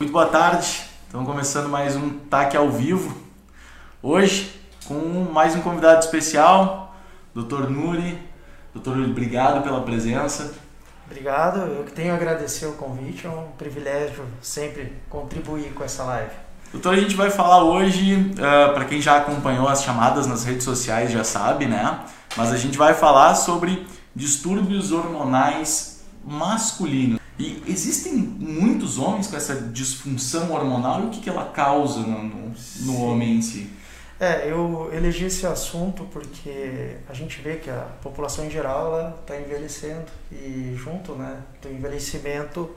[0.00, 3.18] Muito boa tarde, estamos começando mais um TAC ao vivo.
[4.00, 4.48] Hoje,
[4.86, 4.94] com
[5.32, 6.94] mais um convidado especial,
[7.34, 7.68] Dr.
[7.68, 8.16] Nuri.
[8.72, 8.90] Dr.
[8.90, 10.54] Nuri, obrigado pela presença.
[11.04, 16.04] Obrigado, eu que tenho a agradecer o convite, é um privilégio sempre contribuir com essa
[16.04, 16.30] live.
[16.70, 20.62] Doutor, a gente vai falar hoje, uh, para quem já acompanhou as chamadas nas redes
[20.62, 22.04] sociais já sabe, né?
[22.36, 23.84] Mas a gente vai falar sobre
[24.14, 27.18] distúrbios hormonais masculinos.
[27.38, 32.24] E existem muitos homens com essa disfunção hormonal e o que, que ela causa no,
[32.24, 33.70] no, no homem em si?
[34.20, 39.38] É, eu elegi esse assunto porque a gente vê que a população em geral está
[39.38, 42.68] envelhecendo e junto né, do envelhecimento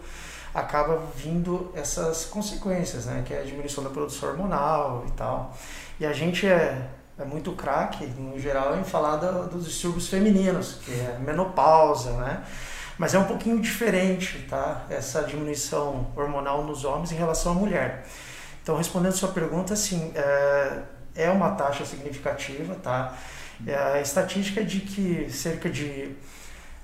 [0.53, 5.57] acaba vindo essas consequências, né, que é a diminuição da produção hormonal e tal.
[5.99, 10.75] E a gente é, é muito craque, no geral, em falar do, dos distúrbios femininos,
[10.85, 12.43] que é menopausa, né?
[12.98, 14.86] Mas é um pouquinho diferente, tá?
[14.90, 18.05] Essa diminuição hormonal nos homens em relação à mulher.
[18.62, 20.80] Então, respondendo sua pergunta, sim, é,
[21.16, 23.17] é uma taxa significativa, tá?
[23.66, 26.16] É, a estatística é de que cerca de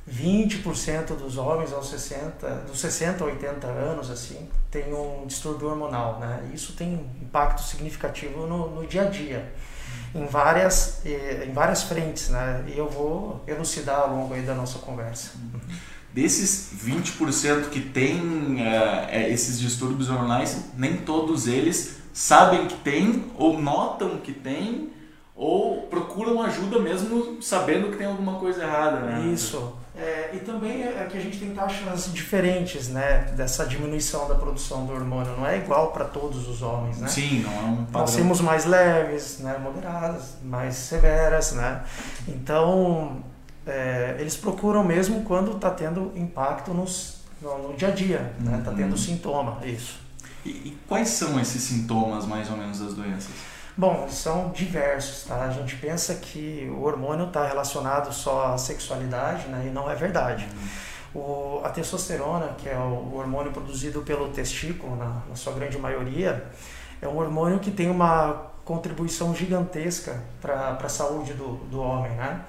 [0.10, 6.20] 20% dos homens aos 60, dos 60 a 80 anos, assim, tem um distúrbio hormonal,
[6.20, 6.50] né?
[6.54, 9.52] Isso tem impacto significativo no, no dia a dia,
[10.16, 12.64] em várias, eh, em várias frentes, né?
[12.68, 15.32] E eu vou elucidar ao longo aí da nossa conversa.
[16.18, 23.62] Desses 20% que tem uh, esses distúrbios hormonais, nem todos eles sabem que tem, ou
[23.62, 24.90] notam que tem,
[25.36, 29.32] ou procuram ajuda mesmo sabendo que tem alguma coisa errada, né?
[29.32, 29.76] Isso.
[29.96, 34.88] É, e também é que a gente tem taxas diferentes, né, dessa diminuição da produção
[34.88, 35.38] do hormônio.
[35.38, 37.08] Não é igual para todos os homens, né?
[37.08, 38.02] Sim, não é um padrão.
[38.02, 41.84] Nós temos mais leves, né, moderadas, mais severas, né?
[42.28, 43.24] Então,
[43.68, 48.60] é, eles procuram mesmo quando está tendo impacto nos, no, no, dia a dia, né?
[48.60, 48.98] Está tendo uhum.
[48.98, 50.00] sintoma, isso.
[50.46, 53.32] E, e, quais são esses sintomas, mais ou menos, das doenças?
[53.76, 55.44] Bom, são diversos, tá?
[55.44, 59.66] A gente pensa que o hormônio está relacionado só à sexualidade, né?
[59.68, 60.48] E não é verdade.
[61.14, 61.22] Uhum.
[61.22, 65.78] O, a testosterona, que é o, o hormônio produzido pelo testículo, na, na sua grande
[65.78, 66.46] maioria,
[67.02, 72.42] é um hormônio que tem uma contribuição gigantesca para a saúde do, do homem, né?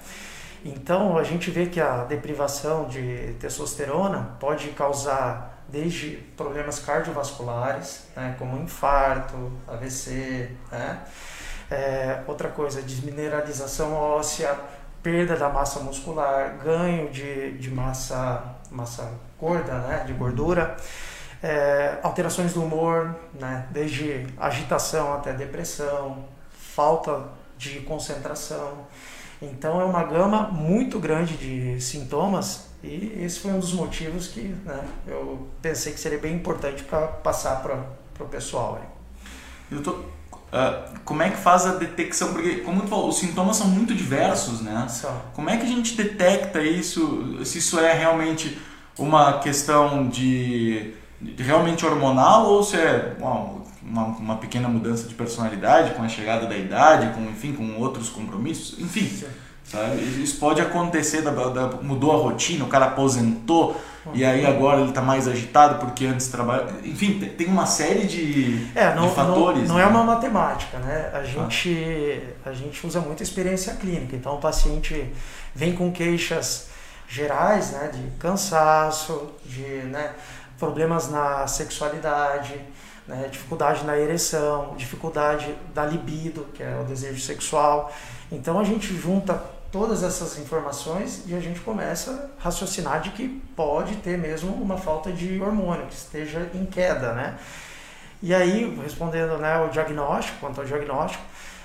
[0.63, 8.35] Então, a gente vê que a deprivação de testosterona pode causar desde problemas cardiovasculares, né,
[8.37, 10.99] como infarto, AVC, né?
[11.71, 14.57] É, outra coisa, desmineralização óssea,
[15.03, 20.75] perda da massa muscular, ganho de, de massa, massa gorda, né, de gordura,
[21.43, 28.87] é, alterações do humor, né, desde agitação até depressão, falta de concentração,
[29.41, 34.41] então é uma gama muito grande de sintomas e esse foi um dos motivos que
[34.65, 37.75] né, eu pensei que seria bem importante para passar para
[38.23, 38.81] o pessoal.
[39.69, 42.33] Eu tô, uh, como é que faz a detecção?
[42.33, 44.87] Porque, como tu falou, os sintomas são muito diversos, né?
[44.89, 45.25] Só.
[45.33, 47.45] Como é que a gente detecta isso?
[47.45, 48.57] Se isso é realmente
[48.97, 53.15] uma questão de, de realmente hormonal ou se é
[53.89, 58.09] uma, uma pequena mudança de personalidade com a chegada da idade, com enfim, com outros
[58.09, 59.07] compromissos, enfim.
[59.07, 59.27] Sim.
[59.63, 60.01] Sabe?
[60.23, 63.79] Isso pode acontecer, da, da, mudou a rotina, o cara aposentou
[64.13, 66.73] e aí agora ele está mais agitado porque antes trabalhava.
[66.83, 69.67] Enfim, tem uma série de, é, não, de fatores.
[69.67, 69.87] Não, não é né?
[69.87, 71.11] é uma matemática, né?
[71.13, 72.49] A gente, ah.
[72.49, 74.15] a gente usa muita experiência clínica.
[74.15, 75.13] Então o paciente
[75.53, 76.69] vem com queixas
[77.07, 77.91] gerais, né?
[77.93, 80.13] De cansaço, de né,
[80.57, 82.59] problemas na sexualidade
[83.09, 87.91] né, dificuldade na ereção, dificuldade da libido, que é o desejo sexual.
[88.31, 89.33] Então a gente junta
[89.71, 94.77] todas essas informações e a gente começa a raciocinar de que pode ter mesmo uma
[94.77, 97.37] falta de hormônio, que esteja em queda, né?
[98.21, 101.23] E aí, respondendo né, o diagnóstico, quanto ao diagnóstico,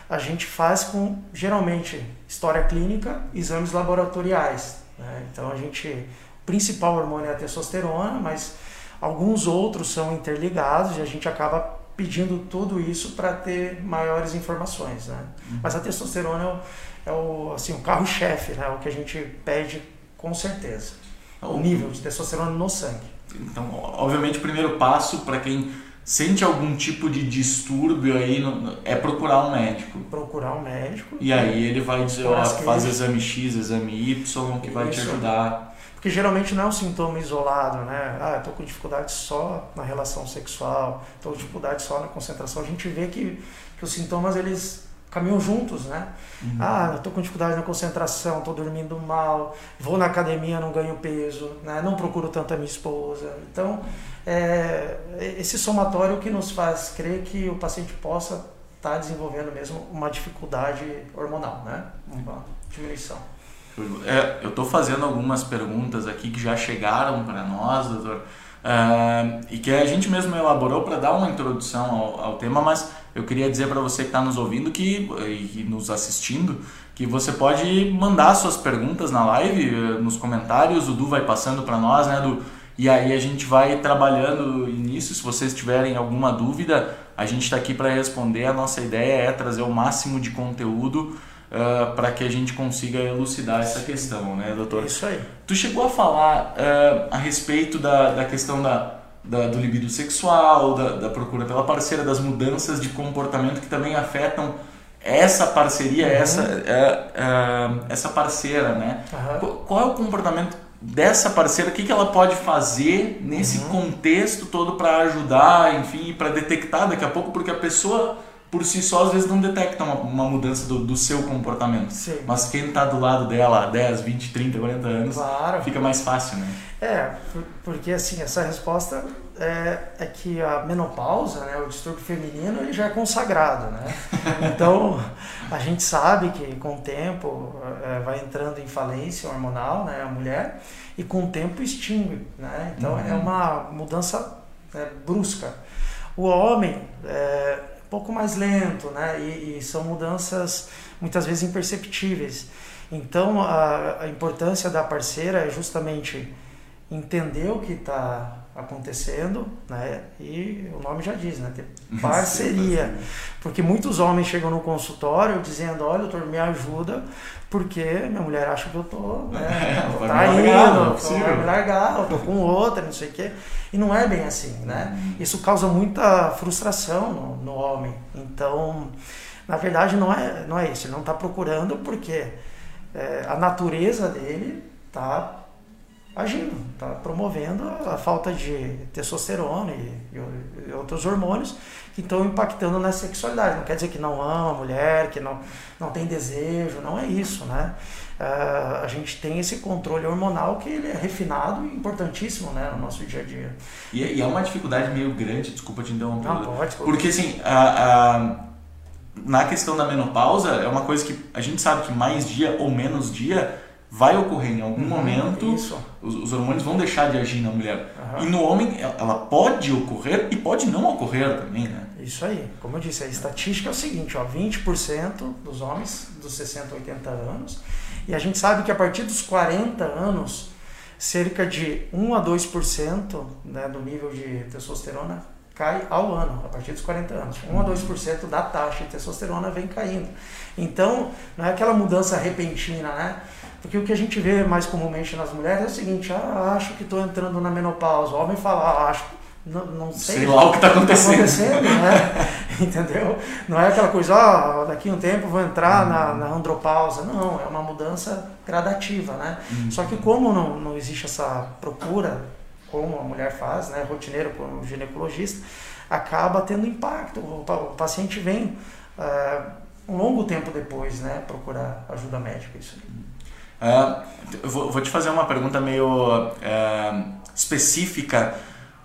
[0.08, 4.78] a gente faz com, geralmente, história clínica, exames laboratoriais.
[4.98, 5.26] Né?
[5.32, 8.54] Então, a gente, o principal hormônio é a testosterona, mas
[9.04, 11.60] Alguns outros são interligados e a gente acaba
[11.94, 15.18] pedindo tudo isso para ter maiores informações, né?
[15.50, 15.60] Uhum.
[15.62, 16.58] Mas a testosterona é o,
[17.04, 18.66] é o assim, o carro-chefe, né?
[18.68, 19.82] O que a gente pede
[20.16, 20.92] com certeza.
[21.42, 23.04] O nível de testosterona no sangue.
[23.34, 25.70] Então, obviamente, o primeiro passo para quem
[26.02, 28.42] sente algum tipo de distúrbio aí
[28.86, 29.98] é procurar um médico.
[30.10, 31.18] Procurar um médico.
[31.20, 35.73] E aí ele vai dizer, ó, faz exame X, exame Y, que vai te ajudar
[36.04, 38.18] porque geralmente não é um sintoma isolado, né?
[38.20, 42.60] Ah, estou com dificuldade só na relação sexual, estou com dificuldade só na concentração.
[42.60, 43.42] A gente vê que,
[43.78, 46.08] que os sintomas eles caminham juntos, né?
[46.42, 46.58] Uhum.
[46.60, 51.52] Ah, tô com dificuldade na concentração, tô dormindo mal, vou na academia, não ganho peso,
[51.62, 51.80] né?
[51.82, 53.38] não procuro tanto a minha esposa.
[53.50, 53.82] Então,
[54.26, 54.98] é,
[55.38, 58.44] esse somatório que nos faz crer que o paciente possa
[58.76, 60.84] estar tá desenvolvendo mesmo uma dificuldade
[61.14, 61.82] hormonal, né?
[62.12, 63.16] Uma diminuição.
[64.06, 69.58] É, eu estou fazendo algumas perguntas aqui que já chegaram para nós, doutor, uh, e
[69.58, 73.50] que a gente mesmo elaborou para dar uma introdução ao, ao, tema, mas eu queria
[73.50, 76.60] dizer para você que está nos ouvindo que, e nos assistindo
[76.94, 81.62] que você pode mandar suas perguntas na live, eh, nos comentários, o Du vai passando
[81.62, 82.40] para nós, né, Du?
[82.78, 85.14] E aí a gente vai trabalhando nisso.
[85.14, 88.46] Se vocês tiverem alguma dúvida, a gente está aqui para responder.
[88.46, 91.16] A nossa ideia é trazer o máximo de conteúdo
[91.54, 94.84] uh, para que a gente consiga elucidar essa questão, né, doutor?
[94.84, 95.20] Isso aí.
[95.46, 100.74] Tu chegou a falar uh, a respeito da, da questão da, da, do libido sexual,
[100.74, 104.54] da, da procura pela parceira, das mudanças de comportamento que também afetam
[105.00, 106.12] essa parceria, uhum.
[106.12, 109.04] essa, uh, essa parceira, né?
[109.12, 109.56] Uhum.
[109.66, 111.70] Qual é o comportamento dessa parceira?
[111.70, 113.68] O que, que ela pode fazer nesse uhum.
[113.68, 118.18] contexto todo para ajudar, enfim, para detectar daqui a pouco, porque a pessoa
[118.54, 121.90] por si só, às vezes não detecta uma, uma mudança do, do, seu comportamento.
[121.90, 122.20] Sim.
[122.24, 125.60] Mas quem está do lado dela há 10, 20, 30, 40 anos, claro.
[125.64, 126.46] fica mais fácil, né?
[126.80, 127.14] É,
[127.64, 129.04] porque assim, essa resposta
[129.40, 133.92] é, é que a menopausa, né, o distúrbio feminino, ele já é consagrado, né?
[134.54, 135.02] Então,
[135.50, 140.06] a gente sabe que com o tempo é, vai entrando em falência hormonal, né, a
[140.06, 140.62] mulher,
[140.96, 142.76] e com o tempo extingue, né?
[142.78, 143.08] Então, uhum.
[143.08, 144.38] é uma mudança
[144.72, 145.52] né, brusca.
[146.16, 146.80] O homem...
[147.04, 147.73] É,
[148.04, 149.18] pouco mais lento, né?
[149.18, 150.68] E, e são mudanças
[151.00, 152.48] muitas vezes imperceptíveis.
[152.92, 156.30] Então a, a importância da parceira é justamente
[156.90, 160.02] entender o que está acontecendo, né?
[160.20, 161.52] E o nome já diz, né?
[161.54, 161.66] Ter
[162.00, 162.94] parceria.
[163.40, 167.04] Porque muitos homens chegam no consultório dizendo, olha, doutor, me ajuda,
[167.50, 169.40] porque minha mulher acha que eu tô né,
[170.00, 173.32] é, traindo, vai me largar, eu tô com outra, não sei o quê.
[173.72, 174.96] E não é bem assim, né?
[174.96, 175.16] Uhum.
[175.18, 177.94] Isso causa muita frustração no, no homem.
[178.14, 178.88] Então,
[179.48, 180.86] na verdade, não é, não é isso.
[180.86, 182.24] Ele não está procurando porque
[182.94, 185.43] é, a natureza dele está
[186.14, 191.56] agindo, está promovendo a falta de testosterona e, e, e, outros hormônios
[191.94, 193.56] que estão impactando na sexualidade.
[193.56, 195.40] Não quer dizer que não ama a mulher, que não,
[195.78, 197.74] não tem desejo, não é isso, né?
[198.18, 202.80] Uh, a gente tem esse controle hormonal que ele é refinado e importantíssimo né, no
[202.80, 203.56] nosso dia a dia.
[203.92, 206.28] E, e é uma dificuldade meio grande, desculpa te interromper.
[206.28, 208.36] Não, pode, Porque assim, a, a,
[209.16, 212.70] na questão da menopausa, é uma coisa que a gente sabe que mais dia ou
[212.70, 213.63] menos dia
[213.96, 217.94] vai ocorrer em algum uhum, momento, os, os, hormônios vão deixar de agir na mulher.
[218.16, 218.24] Uhum.
[218.24, 221.86] E no homem, ela pode ocorrer e pode não ocorrer também, né?
[222.00, 222.50] Isso aí.
[222.60, 226.74] Como eu disse, a estatística é o seguinte, ó, 20% dos homens dos 60 a
[226.74, 227.60] 80 anos,
[228.08, 230.48] e a gente sabe que a partir dos 40 anos,
[230.98, 235.22] cerca de 1 a 2% né, do nível de testosterona
[235.54, 237.38] cai ao ano, a partir dos 40 anos.
[237.48, 240.08] 1 a 2% da taxa de testosterona vem caindo.
[240.58, 243.22] Então, não é aquela mudança repentina, né?
[243.64, 246.74] Porque o que a gente vê mais comumente nas mulheres é o seguinte, ah, acho
[246.74, 248.12] que estou entrando na menopausa.
[248.12, 249.06] O homem fala, ah, acho,
[249.46, 250.18] não, não sei.
[250.18, 251.08] Sei lá o que está acontecendo.
[251.08, 252.28] Tá acontecendo né?
[252.60, 253.18] Entendeu?
[253.48, 257.04] Não é aquela coisa, ah, daqui a um tempo vou entrar na, na andropausa.
[257.04, 259.38] Não, é uma mudança gradativa, né?
[259.50, 259.70] Uhum.
[259.70, 262.20] Só que como não, não existe essa procura,
[262.70, 265.42] como a mulher faz, né, rotineiro com o ginecologista,
[265.88, 267.18] acaba tendo impacto.
[267.18, 268.58] O, paciente vem
[268.98, 269.50] uh,
[269.88, 272.58] um longo tempo depois, né, procurar ajuda médica.
[272.58, 273.13] Isso aí.
[273.60, 274.02] Uh,
[274.46, 278.34] vou, vou, te fazer uma pergunta meio uh, específica,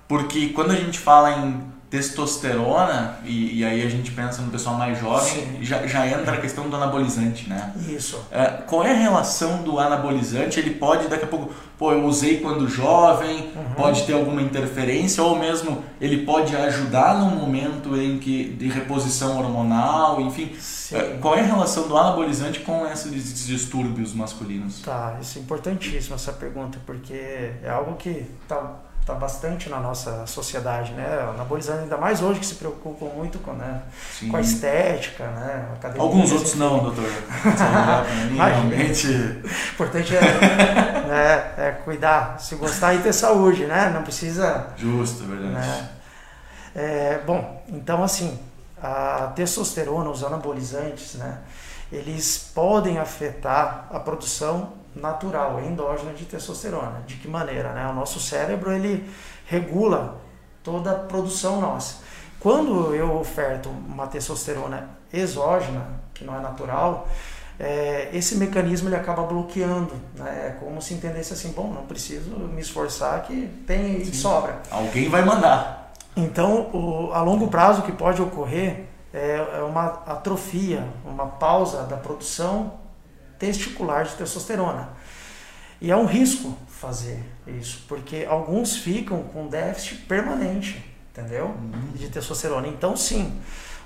[0.08, 4.76] porque quando a gente fala em testosterona, e, e, aí a gente pensa no pessoal
[4.76, 7.74] mais jovem, já, já entra a questão do anabolizante, né?
[7.90, 8.24] Isso.
[8.32, 10.60] É, qual é a relação do anabolizante?
[10.60, 13.74] Ele pode, daqui a pouco, pô, eu usei quando jovem, uhum.
[13.76, 19.40] pode ter alguma interferência, ou mesmo ele pode ajudar no momento em que de reposição
[19.40, 20.56] hormonal, enfim.
[20.92, 24.80] É, qual é a relação do anabolizante com esses distúrbios masculinos?
[24.82, 27.16] Tá, isso é importantíssimo essa pergunta, porque
[27.64, 31.28] é algo que tá está bastante na nossa sociedade, né?
[31.34, 33.82] Anabolizando ainda mais hoje que se preocupam muito com, né?
[34.30, 35.68] com a estética, né?
[35.74, 37.10] Academia, Alguns outros não, doutor.
[38.36, 39.08] realmente.
[39.08, 43.90] O importante é, né, é cuidar, se gostar e ter saúde, né?
[43.94, 44.68] Não precisa.
[44.78, 45.54] Justo, verdade.
[45.54, 45.90] Né?
[46.76, 48.40] É, bom, então assim,
[48.82, 51.40] a testosterona, os anabolizantes, né?
[51.92, 57.04] Eles podem afetar a produção natural, endógena de testosterona.
[57.06, 57.74] De que maneira?
[57.74, 57.88] Né?
[57.88, 59.10] O nosso cérebro ele
[59.46, 60.18] regula
[60.64, 61.98] toda a produção nossa.
[62.40, 67.08] Quando eu oferto uma testosterona exógena, que não é natural,
[67.60, 69.94] é, esse mecanismo ele acaba bloqueando.
[70.16, 70.48] Né?
[70.48, 74.62] É como se entendesse assim, bom, não preciso me esforçar que tem e sobra.
[74.72, 75.92] Alguém vai mandar.
[76.16, 81.84] Então, o, a longo prazo o que pode ocorrer é, é uma atrofia, uma pausa
[81.84, 82.74] da produção
[83.40, 84.90] testicular de testosterona.
[85.82, 91.46] E é um risco fazer isso, porque alguns ficam com déficit permanente, entendeu?
[91.46, 91.92] Uhum.
[91.96, 92.68] De testosterona.
[92.68, 93.40] Então, sim,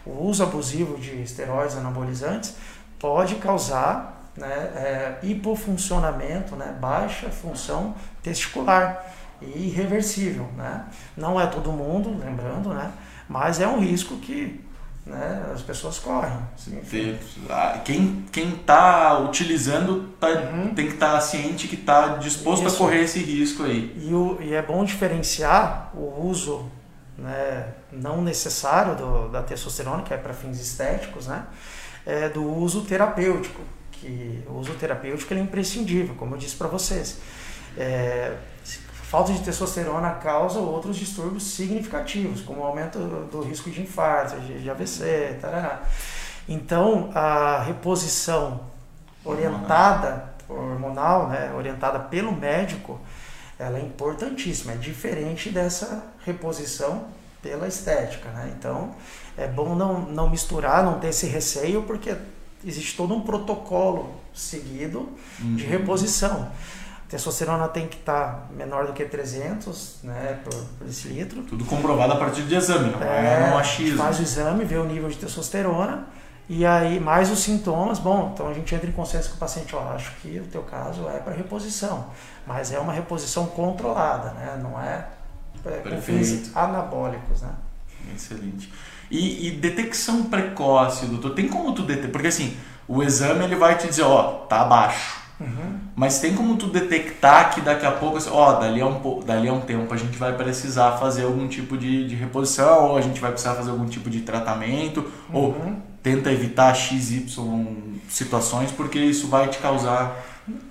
[0.05, 2.55] o uso abusivo de esteroides anabolizantes
[2.97, 9.05] pode causar né, é, hipofuncionamento, né, baixa função testicular
[9.41, 10.47] e irreversível.
[10.57, 10.85] Né?
[11.15, 12.91] Não é todo mundo, lembrando, né,
[13.29, 14.63] mas é um risco que
[15.05, 16.31] né, as pessoas correm.
[17.83, 20.73] Quem quem está utilizando tá, uhum.
[20.73, 22.75] tem que estar tá ciente que está disposto Isso.
[22.75, 23.93] a correr esse risco aí.
[23.97, 26.69] E, o, e é bom diferenciar o uso
[27.17, 31.45] né, não necessário do, da testosterona, que é para fins estéticos, né,
[32.05, 33.61] é, do uso terapêutico.
[33.91, 37.19] Que o uso terapêutico é imprescindível, como eu disse para vocês.
[37.77, 38.35] É,
[39.13, 42.97] falta de testosterona causa outros distúrbios significativos, como o aumento
[43.31, 45.83] do risco de infarto, de, AVC, tarará.
[46.49, 48.61] Então, a reposição
[49.23, 52.99] orientada, hormonal, né, orientada pelo médico,
[53.59, 57.05] ela é importantíssima, é diferente dessa reposição
[57.39, 58.51] pela estética, né?
[58.57, 58.95] Então,
[59.37, 62.17] é bom não, não misturar, não ter esse receio, porque
[62.65, 65.07] existe todo um protocolo seguido
[65.39, 65.55] uhum.
[65.55, 66.51] de reposição
[67.13, 71.43] testosterona tem que estar tá menor do que 300 né, por, por litro.
[71.43, 73.97] Tudo comprovado a partir de exame, não é, é um achismo.
[73.97, 76.07] Faz o exame, vê o nível de testosterona
[76.49, 77.99] e aí mais os sintomas.
[77.99, 80.63] Bom, então a gente entra em consenso com o paciente, ó, acho que o teu
[80.63, 82.07] caso é para reposição,
[82.47, 84.59] mas é uma reposição controlada, né?
[84.63, 85.07] não é,
[85.65, 87.43] é com fins anabólicos.
[87.43, 87.49] Né?
[88.15, 88.73] Excelente.
[89.11, 92.11] E, e, detecção precoce, doutor, tem como tu detectar?
[92.11, 95.72] Porque assim, o exame ele vai te dizer, ó, tá abaixo Uhum.
[96.03, 99.47] Mas tem como tu detectar que daqui a pouco, assim, ó, dali a um, dali
[99.47, 103.01] a um tempo a gente vai precisar fazer algum tipo de, de reposição, ou a
[103.01, 105.33] gente vai precisar fazer algum tipo de tratamento, uhum.
[105.33, 105.55] ou
[106.03, 107.25] tenta evitar XY
[108.09, 110.21] situações, porque isso vai te causar.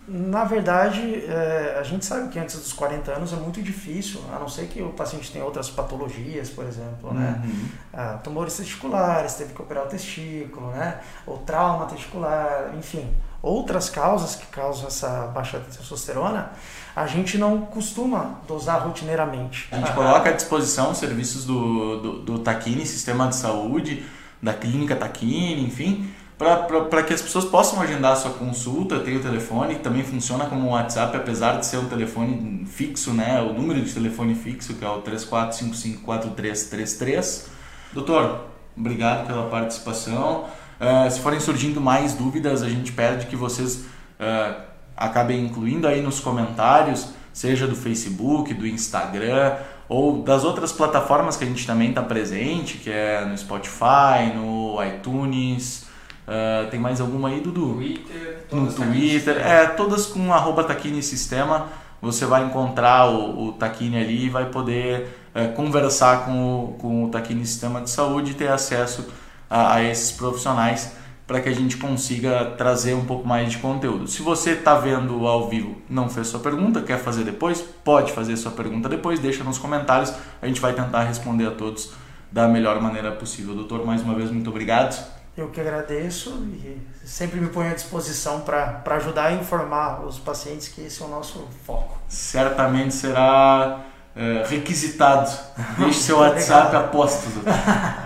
[0.07, 4.39] Na verdade, é, a gente sabe que antes dos 40 anos é muito difícil, a
[4.39, 7.41] não ser que o paciente tenha outras patologias, por exemplo, né?
[7.43, 7.49] uhum.
[7.49, 7.69] né?
[7.95, 11.01] Ah, tumores testiculares, teve que operar o testículo, né?
[11.27, 13.09] Ou trauma testicular, enfim
[13.43, 16.53] outras causas que causam essa baixa testosterona,
[16.95, 19.67] a gente não costuma dosar rotineiramente.
[19.73, 24.05] A gente coloca à disposição serviços do, do, do Taquini, Sistema de Saúde,
[24.41, 29.01] da Clínica Taquini, enfim, para que as pessoas possam agendar a sua consulta.
[29.01, 33.41] Tem o telefone, também funciona como um WhatsApp, apesar de ser um telefone fixo, né?
[33.41, 37.47] o número de telefone fixo, que é o 34554333.
[37.93, 38.47] Doutor,
[38.77, 40.47] obrigado pela participação.
[40.83, 43.85] Uh, se forem surgindo mais dúvidas, a gente pede que vocês
[44.19, 44.61] uh,
[44.97, 49.59] acabem incluindo aí nos comentários, seja do Facebook, do Instagram
[49.89, 54.77] ou das outras plataformas que a gente também está presente, que é no Spotify, no
[54.83, 55.87] iTunes.
[56.27, 57.75] Uh, tem mais alguma aí, Dudu?
[57.75, 59.37] Twitter, no Twitter.
[59.37, 61.69] É, todas com arroba Taquini Sistema.
[62.01, 65.21] Você vai encontrar o, o Taquini ali e vai poder
[65.55, 69.07] conversar com o, com o Taquini Sistema de Saúde e ter acesso
[69.53, 70.93] a, a esses profissionais
[71.27, 74.09] para que a gente consiga trazer um pouco mais de conteúdo.
[74.09, 78.37] Se você está vendo ao vivo, não fez sua pergunta, quer fazer depois, pode fazer
[78.37, 81.93] sua pergunta depois, deixa nos comentários, a gente vai tentar responder a todos
[82.31, 83.55] da melhor maneira possível.
[83.55, 84.99] Doutor, mais uma vez, muito obrigado.
[85.37, 90.69] Eu que agradeço e sempre me ponho à disposição para ajudar a informar os pacientes
[90.69, 91.99] que esse é o nosso foco.
[92.09, 93.81] Certamente será
[94.15, 95.31] é, requisitado.
[95.79, 97.29] Deixe seu WhatsApp aposto.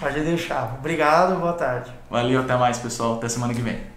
[0.00, 0.76] Pode deixar.
[0.78, 1.90] Obrigado, boa tarde.
[2.10, 3.14] Valeu, até mais, pessoal.
[3.14, 3.93] Até semana que vem.